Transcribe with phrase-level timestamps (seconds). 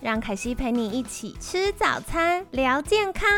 [0.00, 3.28] 让凯西陪你一起吃早餐，聊健康。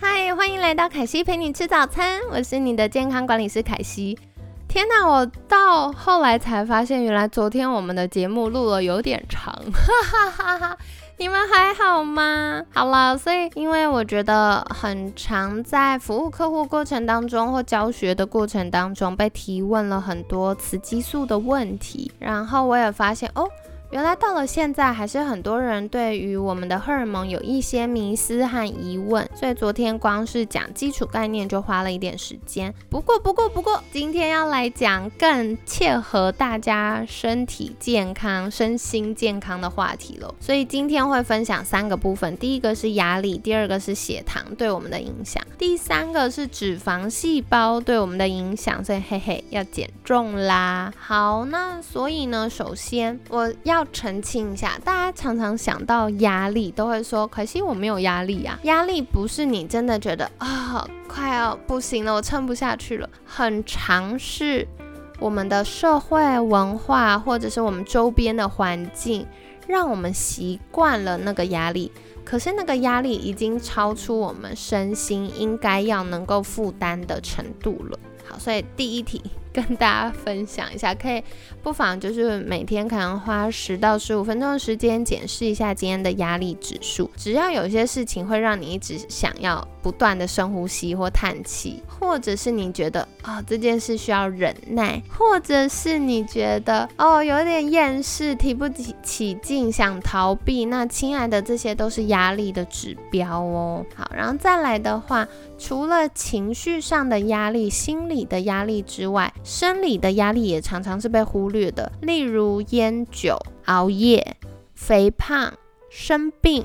[0.00, 4.18] 嗨，欢迎来到凯西陪你吃早餐，我是你的健康管理师凯西。
[4.66, 10.78] 天哪，我到后来才发现，原来昨天我们的节目录了有点长，哈哈哈哈。
[11.18, 12.62] 你们还好吗？
[12.74, 23.48] 好了，所以因为我觉得很常在服务客户过程当中或教学的过程当中被提问了很多雌激素的问题，然后我也发现哦。
[23.92, 32.74] 原来到了现在，还是很多人对于我们的荷尔蒙有一些迷思和疑问，所以昨天光是讲基础概念就花了一点时间。
[32.90, 40.34] 不过，不过，不过，今天要来讲更切合大家身体健康、身心健康的话题了。
[40.40, 48.84] 所以今天会分享三个部分：第一个是压力，第二个是血糖对我们的影响，第三个是脂肪细胞对我们的影响。
[48.84, 50.92] 所以，嘿嘿，要减重啦。
[50.98, 53.75] 好，那所以呢，首先我要。
[53.76, 63.08] 要澄清一下，大家常常想到压力，都会说：“可惜我没有压力啊。”压力不是你真的觉得啊，快要不行了，我撑不下去了。
[63.26, 64.66] 很常是
[65.18, 69.26] 我们的社会文化，或者是我们周边的环境，
[69.66, 71.92] 让我们习惯了那个压力。
[72.24, 77.98] 可是那个压力已经超出我们身心应该要能够负担的程度了。
[78.26, 79.22] 好，所以第一题。
[79.56, 81.24] 跟大家分享一下，可以
[81.62, 87.10] 不妨就是每天可能花十到十五分钟的时间检视一下今天的压力指数。
[87.16, 103.86] 只要有些事情会让你一直想要不断的深呼吸或叹气，或者是你觉得啊这件事需要忍耐，或者是你觉得哦有点厌世、提不起起劲、想逃避，那亲爱的，这些都是压力的指标哦。
[103.94, 105.26] 好，然后再来的话，
[105.58, 114.36] 除了情绪上的压力、心理的压力之外，生理的压力也常常是被忽略的，例如烟酒、熬夜、
[114.74, 115.52] 肥胖、
[115.90, 116.64] 生病，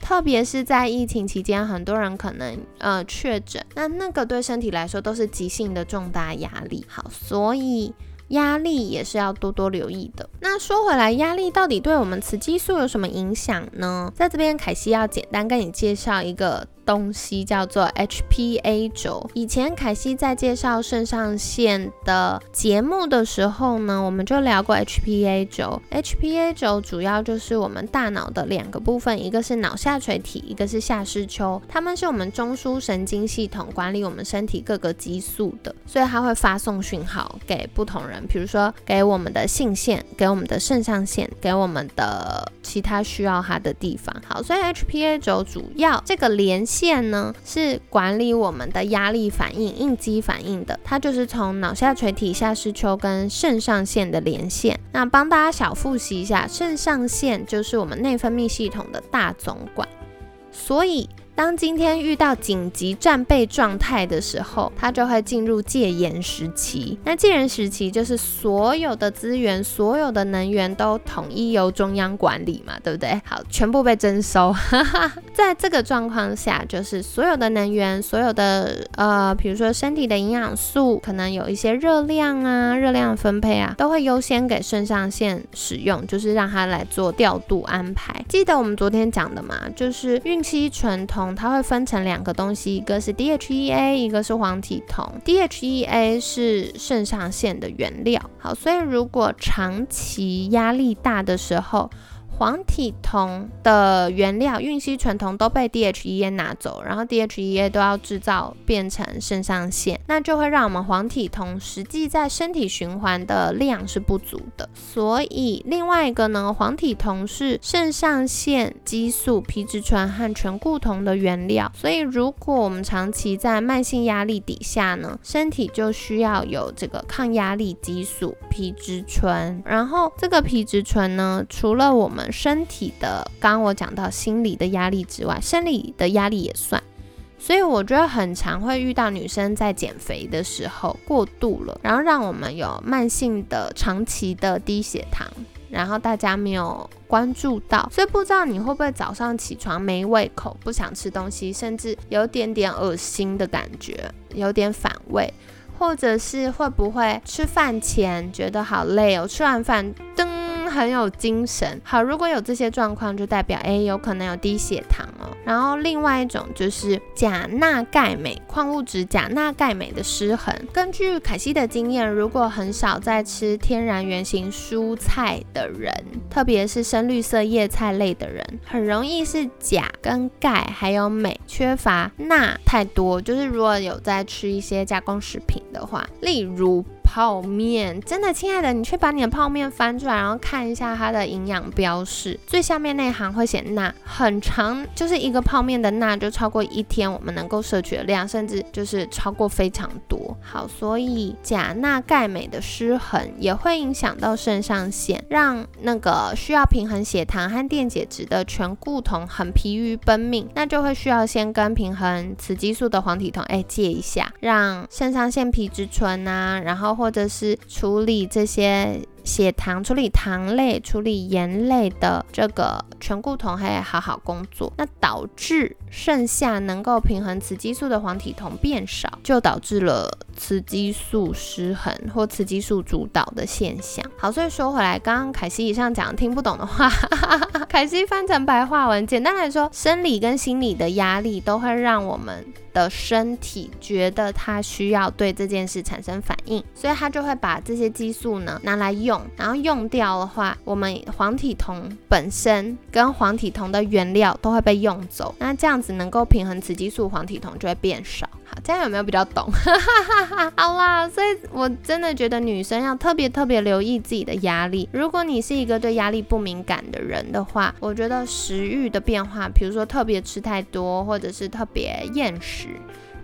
[0.00, 6.84] 特别是在疫情期间，很多人可能呃确诊，那那个对身体来说都是急性的重大压力。
[6.88, 7.94] 好，所以
[8.28, 10.28] 压力也是要多多留意的。
[10.40, 14.12] 那说回来，压力到底对我们雌激素有什么影响呢？
[14.16, 16.66] 在这边，凯西要简单跟你介绍一个。
[16.84, 19.28] 东西叫做 HPA 轴。
[19.34, 25.80] 以前凯西在介绍肾上腺的节目的时候呢，我们就聊过 HPA 轴。
[25.90, 31.60] HPA 轴主要就是我们大脑的两个部分，一个是脑下垂体，一个是下视丘。
[31.68, 44.14] 它们是我们中枢神经系统管理我们身体各个激素的，所以它会发送讯号给不同人，比如说给我们的性腺，给我们的肾上腺，给我们的其他需要它的地方。
[44.26, 54.80] 好，所以 HPA 轴主要这个连腺呢是管理我们的压力反应、应激反应的，它就是从脑下垂体、下视丘跟肾上腺的连线。
[54.92, 59.86] 那帮大家小复习一下，肾上腺就是我们内分泌系统的大总管，
[60.50, 61.08] 所以。
[61.34, 66.98] 当今天遇到紧急战备状态的时候，它就会进入戒严时期。
[67.04, 73.20] 那戒严时期就是所有的资源、所有的能源都统一由中央管理嘛，对不对？
[73.24, 74.54] 好，全部被征收。
[75.32, 88.24] 在这个状况下，就是所有的能源、所有的呃，比如说身体的营养素，可能有一些热量啊、热量分配啊，都会优先给肾上腺使用，就是让它来做调度安排。
[88.28, 95.12] 记得我们昨天讲的嘛，就是孕期传统它会分成两个东西，一个是 DHEA，一个是黄体酮。
[95.24, 98.20] DHEA 是肾上腺的原料。
[98.38, 101.90] 好，所以如果长期压力大的时候，
[102.42, 114.68] 黄体酮的原料孕烯醇酮都被 DHEA 拿走，然后 DHEA 都要制造变成肾上腺，那就会让我们黄体酮实际在身体循环的量是不足的。
[114.74, 136.82] 所以另外一个呢，黄体酮是肾上腺激素皮质醇和醛固酮的原料，所以如果我们长期在慢性压力底下呢，身体就需要有这个抗压力激素皮质醇，然后这个皮质醇呢，除了我们身体的，刚刚我讲到心理的压力之外，生理的压力也算。
[137.38, 145.28] 所以我觉得很常会遇到女生在减肥的时候过度了，然后让我们有慢性的、长期的低血糖。
[145.68, 155.32] 然后大家没有关注到，所以不知道你会不会早上起床没胃口，不想吃东西，甚至有点点恶心的感觉，有点反胃，
[155.78, 160.51] 或者是会不会吃饭前觉得好累哦，吃完饭噔。
[160.72, 161.80] 很有精神。
[161.84, 165.28] 好，如果有这些状况，就代表哎，有可能有低血糖哦。
[165.44, 170.54] 然后另外一种就是钾钠钙镁矿物质钾钠钙镁的失衡。
[170.72, 175.92] 根据凯西的经验，如果很少在吃天然原型蔬菜的人，
[176.30, 183.20] 特别是深绿色叶菜类的人，很容易是钾跟钙还有镁缺乏，钠太多。
[183.20, 186.84] 就是如果有在吃一些加工食品的话，例如。
[187.12, 200.34] 泡面真的，亲爱的，你去把你的泡面翻出来，然后看一下它的营养标示，最下面那行会写钠，很长，就是一个泡面的钠就超过一天我们能够摄取的量，甚至就是超过非常多。
[200.40, 217.01] 好，所以钾、钠、钙、镁的失衡也会影响到肾上腺，让那个需要平衡血糖和电解质的醛固酮很疲于奔命，那就会需要先跟平衡雌激素的黄体酮哎借一下，让肾上腺皮质醇啊，然后。
[217.02, 219.02] 或者是处理这些。
[219.24, 234.04] 血糖处理糖类、处理盐类的这个醛固酮还好好工作，那导致剩下能够平衡雌激素的黄体酮变少，就导致了雌激素失衡或雌激素主导的现象。
[234.18, 236.90] 好，所以说回来，刚刚凯西以上讲听不懂的话，
[237.68, 249.11] 凯西翻成白话文，简单来说，生理跟心理的压力都会让我们的身体觉得它需要对这件事产生反应，所以它就会把这些激素呢拿来用。
[249.36, 258.28] 然后用掉的话，我们黄体酮本身跟黄体酮的原料都会被用走，那这样子能够平衡雌激素，黄体酮就会变少。
[258.44, 259.50] 好，这样有没有比较懂？
[260.56, 264.88] 好啦，所以我真的觉得女生要特别特别留意自己的压力。
[264.92, 272.68] 如果你是一个对压力不敏感的人的话，我觉得食欲的变化，比如说特别吃太多，或者是特别厌食，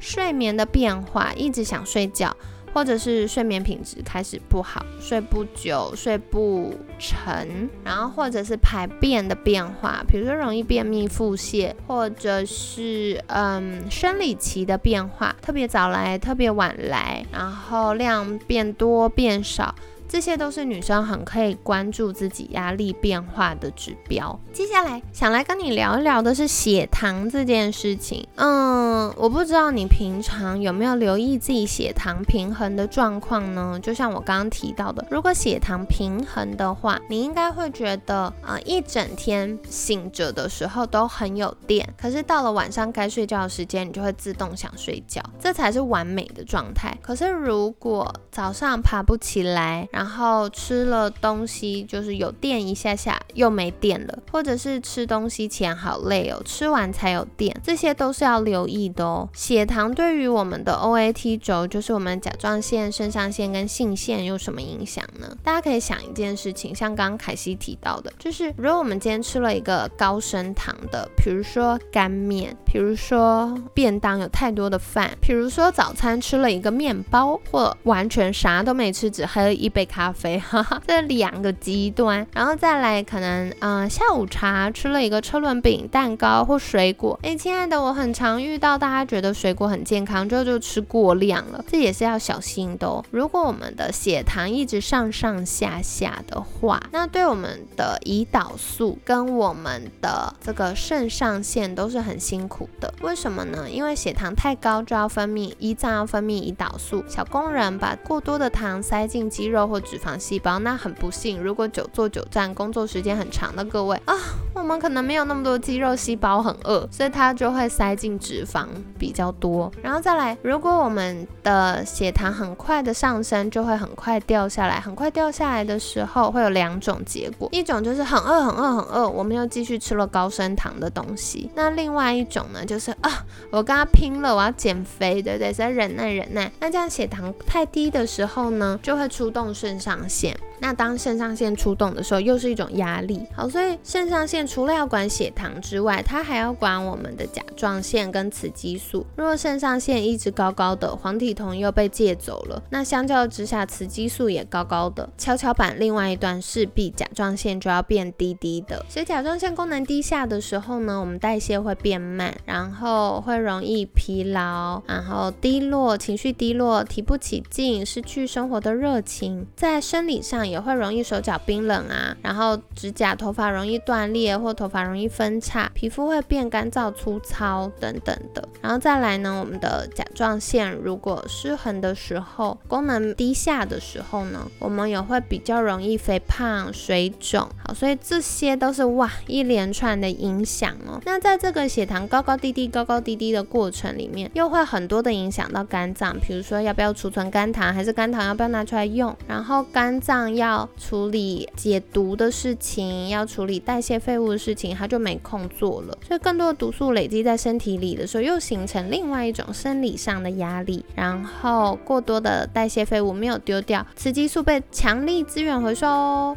[0.01, 2.35] 睡眠的变化，一直想睡觉。
[2.73, 19.75] 或者是睡眠品质开始不好，睡不久，睡不沉，然后或者是排便的变化，比如说容易便秘、腹泻，或者是嗯生理期的变化，特别早来，特别晚来，然后量变多变少。
[20.11, 24.41] 这些都是女生很可以关注自己压力变化的指标。
[24.55, 28.27] 接下来想来跟你聊一聊的是血糖这件事情。
[28.37, 33.79] 嗯，我不知道你平常有没有留意自己血糖平衡的状况呢？
[33.83, 46.97] 就像我刚刚提到的，如果血糖平衡的话，你应该会觉得啊，一整天醒着的时候都很有电，可是到了晚上该睡觉的时间，你就会自动想睡觉，这才是完美的状态。
[47.03, 59.29] 可是如果早上爬不起来，然后吃了东西就是有电一下下又没电了，或者是吃东西前好累哦，吃完才有电，这些都是要留意的哦。
[59.33, 65.37] 血糖对于我们的 O A T 轴，就是我们甲状腺、肾上腺跟性腺有什么影响呢？
[65.43, 79.89] 大家可以想一件事情，像刚刚凯西提到的，就是如果我们今天吃了一个高升糖的，比如说干面，比如说便当有太多的饭，比如说早餐吃了一个面包，或完全啥都没吃，只喝了一杯。
[79.89, 87.19] 咖啡， 哈哈，这两个极端，然后再来可能，嗯，下午茶吃了一个车轮饼、蛋糕或水果。
[87.23, 93.03] 哎，亲爱的，我很常遇到大家觉得水果很健康，之后就吃过量了，这也是要小心的哦。
[93.11, 102.93] 如果我们的血糖一直上上下下的话，那对我们的胰岛素跟我们的这个肾上腺都是很辛苦的。
[103.03, 103.71] 为什么呢？
[103.71, 111.41] 因为血糖太高就要分泌胰脏要分泌胰岛素，小工人把过多的糖塞进肌肉或脂肪细胞，那很不幸。
[111.41, 114.15] 如果久坐久站，工作时间很长的各位啊，
[114.55, 118.67] 我们可能没有那么多肌肉细胞，很饿，所以它就会塞进脂肪
[118.99, 119.71] 比较多。
[119.83, 124.81] 然后再来，如果我们的血糖很快的上升，就会很快掉下来。
[124.81, 131.51] 很快掉下来的时候，会有两种结果，一种就是很饿很饿很饿，我们又继续吃了高升糖的东西。
[131.55, 135.53] 那另外一种呢，就是啊，我跟他拼了，我要减肥，对不对？
[135.53, 136.51] 在忍耐忍耐。
[136.61, 140.37] 那这样血糖太低的时候呢，就会出动肾上腺。
[140.61, 143.25] 那当肾上腺出动的时候，又是一种压力。
[143.33, 149.07] 好，所以肾上腺除了要管血糖之外，它还要管我们的甲状腺跟雌激素。
[149.15, 158.83] 如果肾上腺一直高高的，黄体酮又被借走了，那相较之下，雌激素也高高的，跷跷板另外一段势必甲状腺就要变低低的。
[158.89, 169.47] 所以甲状腺功能低下的时候呢，我们代谢会变慢，然后会容易疲劳，然后低落，情绪低落，提不起劲，失去生活的热情。
[169.55, 178.49] 在生理上也会容易手脚冰冷啊，然后指甲、头发容易断裂或头发容易分叉，皮肤会变干燥粗糙等等的。
[178.63, 187.49] 然后再来呢，我们的甲状腺如果失衡的时候，功能低下的时候呢，我们也会比较容易肥胖、水肿。
[187.65, 191.01] 好，所以这些都是哇一连串的影响哦。
[191.05, 199.65] 那在这个血糖高高低低、高高低低的过程里面，又会很多的影响到肝脏，比如说要不要储存肝糖，还是肝糖要不要拿出来用，然后。
[199.73, 205.97] 肝脏要处理解毒的事情，要处理代谢废物的事情，它就没空做了。
[206.07, 210.85] 所以更多的毒素累积在身体里的时候，又形成另外一种生理上的压力。
[210.97, 215.87] 然后过多的代谢废物没有丢掉，雌激素被强力资源回收，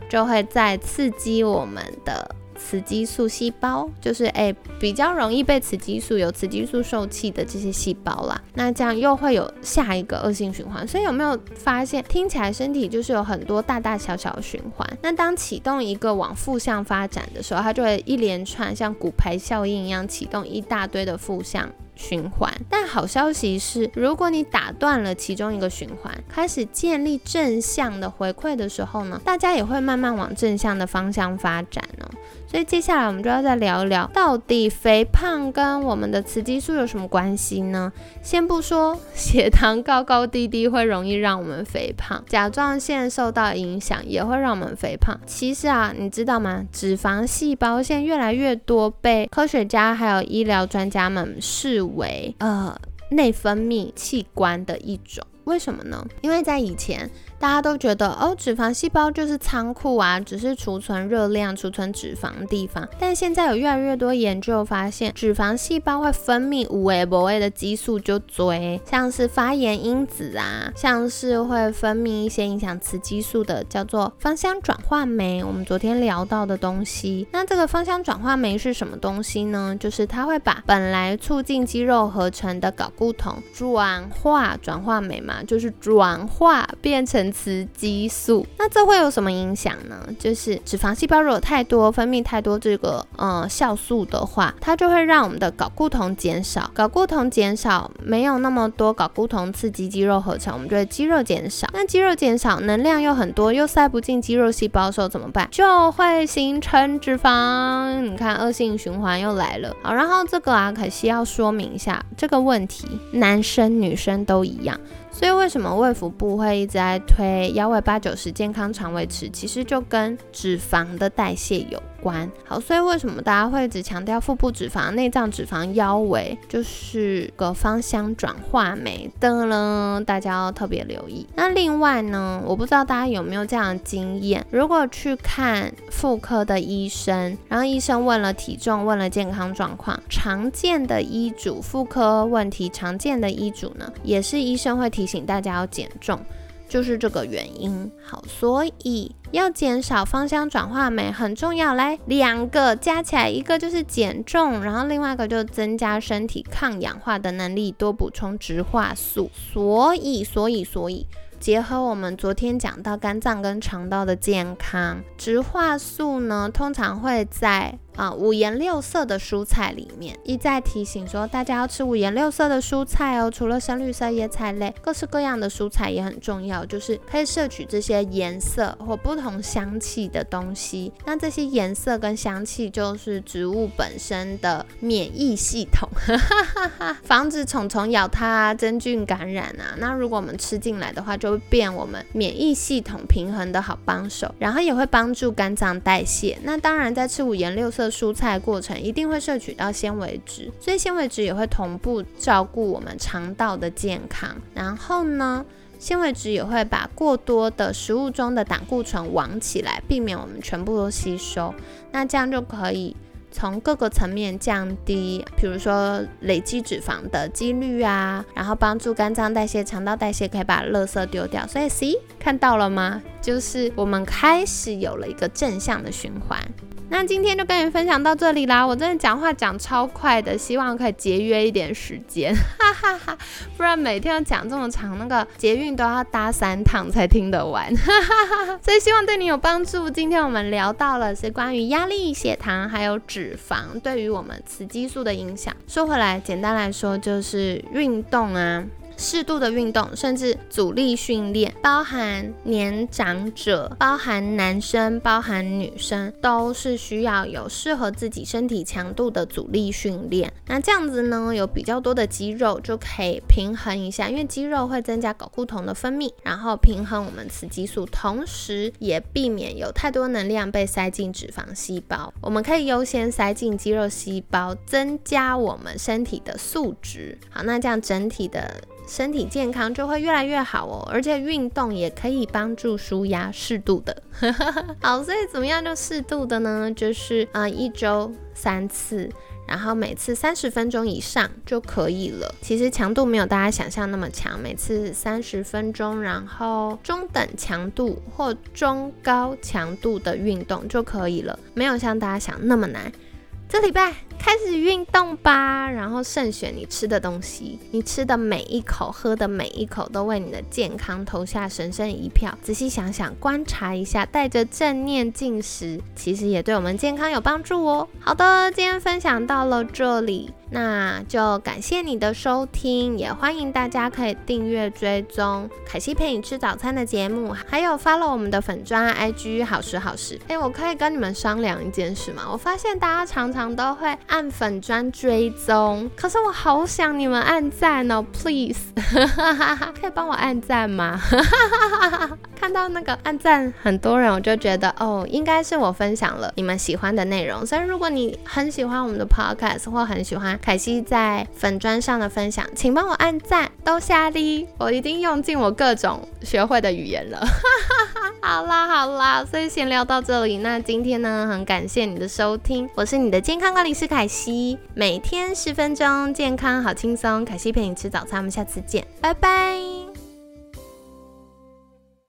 [0.10, 2.36] 就会再刺激我们的。
[2.64, 10.88] 雌激素细胞就是哎，比较容易被雌激素有雌激素受气的这些细胞啦，那这样又会有下一个恶性循环。
[10.88, 14.88] 所以有没有发现，听起来身体就是有很多大大小小的循环？
[15.02, 21.68] 那当启动一个往负向发展的时候，它就会一连串像骨牌效应一样启动一大堆的负向。
[22.02, 32.10] 循环，但好消息是，如果你打断了其中一个循环，开始建立正向的回馈的时候呢，大家也会慢慢往正向的方向发展哦。
[32.52, 37.90] 所以接下来我们就要再聊一聊，到底肥胖跟我们的雌激素有什么关系呢？
[38.22, 45.18] 先不说血糖高高低低会容易让我们肥胖，甲状腺受到影响也会让我们肥胖。
[45.26, 46.66] 其实啊，你知道吗？
[46.74, 52.78] 脂肪细胞现在越来越多被科学家还有医疗专家们视为呃
[53.12, 55.26] 内分泌器官的一种。
[55.46, 56.06] 为什么呢？
[56.22, 57.10] 因为在以前。
[57.42, 62.88] 大家都觉得哦，脂肪细胞就是仓库啊，只是储存热量、储存脂肪的地方。
[63.00, 75.44] 但现在有越来越多研究发现，脂肪细胞会分泌无微不微的激素，就追，像是发炎因子啊，像是会分泌一些影响雌激素的，叫做芳香转化酶。
[75.44, 79.76] 我们昨天聊到的东西，那这个芳香转化酶是什么东西呢？
[79.80, 87.22] 就是它会把本来促进肌肉合成的睾固酮转化，转化酶嘛，啊就是转化变成。
[87.32, 89.96] 雌激素，那这会有什么影响呢？
[90.20, 96.70] 就是脂肪细胞如果太多，分泌太多这个呃酵素的话，它就会让我们的睾固酮减少。
[96.76, 101.68] 睾固酮减少，没有那么多睾固酮刺激肌肉合成，我们就会肌肉减少。
[101.74, 105.48] 那肌肉减少，能量又很多，又塞不进肌肉细胞的时候怎么办？
[105.52, 108.02] 就会形成脂肪。
[108.02, 109.76] 你看，恶性循环又来了。
[109.82, 114.80] 好，然后这个啊，可惜要说明一下这个问题，男生女生都一样。
[115.12, 119.30] 所以为什么胃腹部会一直在推腰围八九十健康肠胃吃？
[119.30, 121.82] 其实就跟脂肪的代谢有。
[122.02, 130.02] 关好，所以为什么大家会只强调腹部脂肪、内脏脂肪、腰围，就是个芳香转化酶的呢？
[130.06, 131.26] 大家要特别留意。
[131.36, 146.20] 那另外呢，我不知道大家有没有这样的经验，如果去看妇科的医生，然后医生问了体重、问了健康状况，常见的医嘱，妇科问题常见的医嘱呢，也是医生会提醒大家要减重。
[146.72, 151.74] 就是这个原因，好，所以要减少芳香转化酶很重要。
[151.74, 159.30] 来，两个加起来，一个就是减重，然后另外一个就增加身体抗氧化的能力，多补充植化素。
[159.34, 161.06] 所以，所以，所以。
[161.42, 170.18] 结合我们昨天讲到肝脏跟肠道的健康，植化素呢，通常会在啊五颜六色的蔬菜里面。
[170.24, 180.92] 一再提醒说，大家要吃五颜六色的蔬菜哦，除了深绿色叶菜类，各式各样的蔬菜也很重要，就是可以摄取这些颜色或不同香气的东西。
[181.06, 185.90] 那这些颜色跟香气就是植物本身的免疫系统，
[187.04, 189.76] 防止虫虫咬它、啊真菌感染啊。
[189.78, 196.38] 那如果我们吃进来的话，就会变我们免疫系统平衡的好帮手，然后也会帮助肝脏代谢。
[196.44, 204.36] 那当然，在吃五颜六色蔬菜过程，一定会摄取到纤维质，所以纤维质也会同步照顾我们肠道的健康。
[204.56, 205.46] 然后呢，
[205.78, 211.54] 纤维质也会把过多的食物中的胆固醇网起来，避免我们全部都吸收。
[211.92, 212.96] 那这样就可以。
[213.34, 221.48] 从各个层面降低，比如说累积脂肪的几率啊，然后帮助肝脏代谢、肠道代谢，可以把垃圾丢掉。
[221.48, 223.02] 所以，C 看到了吗？
[223.22, 226.38] 就是我们开始有了一个正向的循环。
[226.92, 233.18] 那今天就跟你分享到这里啦，我真的讲话讲超快的，希望可以节约一点时间， 哈哈哈，
[233.56, 238.60] 不然每天要讲这么长，那个捷运都要搭三趟才听得完， 哈哈哈。
[238.62, 239.90] 所以希望对你有帮助。
[239.90, 245.56] 今天我们聊到了是关于压力、血糖还有脂肪对于我们雌激素的影响。
[245.68, 248.66] 说回来，简单来说就是运动啊。
[249.02, 260.32] 适度的运动，甚至阻力训练，包含年长者、包含男生、包含女生，都是需要有适合自己身体强度的阻力训练。
[260.46, 272.14] 那这样子呢，有比较多的肌肉就可以平衡一下，因为肌肉会增加睾固酮的分泌，然后平衡我们雌激素，同时也避免有太多能量被塞进脂肪细胞。
[272.22, 277.18] 我们可以优先塞进肌肉细胞，增加我们身体的素质。
[277.32, 278.62] 好，那这样整体的。
[278.92, 284.04] 身体健康就会越来越好哦，而且运动也可以帮助舒压，适度的。
[284.84, 286.70] 好，所以怎么样就适度的呢？
[286.76, 289.10] 就是啊，一周三次，
[289.48, 292.36] 然后每次三十分钟以上就可以了。
[292.42, 302.92] 其实强度没有大家想象那么强，每次三十分钟，然后中等强度或中高强度的运动就可以了，没有像大家想那么难。
[303.48, 312.32] 这礼拜开始运动吧，然后慎选你吃的东西，你吃的每一口、喝的每一口都为你的健康投下神圣一票。
[312.40, 317.88] 仔细想想，观察一下，带着正念进食，其实也对我们健康有帮助哦。
[318.00, 320.32] 好的，今天分享到了这里。
[320.54, 330.20] 那就感谢你的收听，也欢迎大家可以订阅追踪凯西陪你吃早餐的节目，还有 follow 我们的粉砖 IG 好时好时。
[330.28, 332.28] 哎，我可以跟你们商量一件事吗？
[332.30, 338.60] 我发现大家常常都会按粉砖追踪，可是我好想你们按赞哦，please，
[339.80, 341.00] 可以帮我按赞吗？
[342.42, 347.46] 看到那个按赞很多人，我就觉得哦，应该是我分享了你们喜欢的内容。
[347.46, 357.24] 所以如果你很喜欢我们的 podcast 或很喜欢凯西在粉砖上的分享，请帮我按赞，都下力，我一定用尽我各种学会的语言了。
[358.24, 360.40] 好啦好啦，所以先聊到这里。
[360.40, 369.91] 那今天呢，很感谢你的收听，我是你的健康管理师凯西，每天十分钟，健康好轻松，凯西陪你吃早餐，我们下次见，拜拜。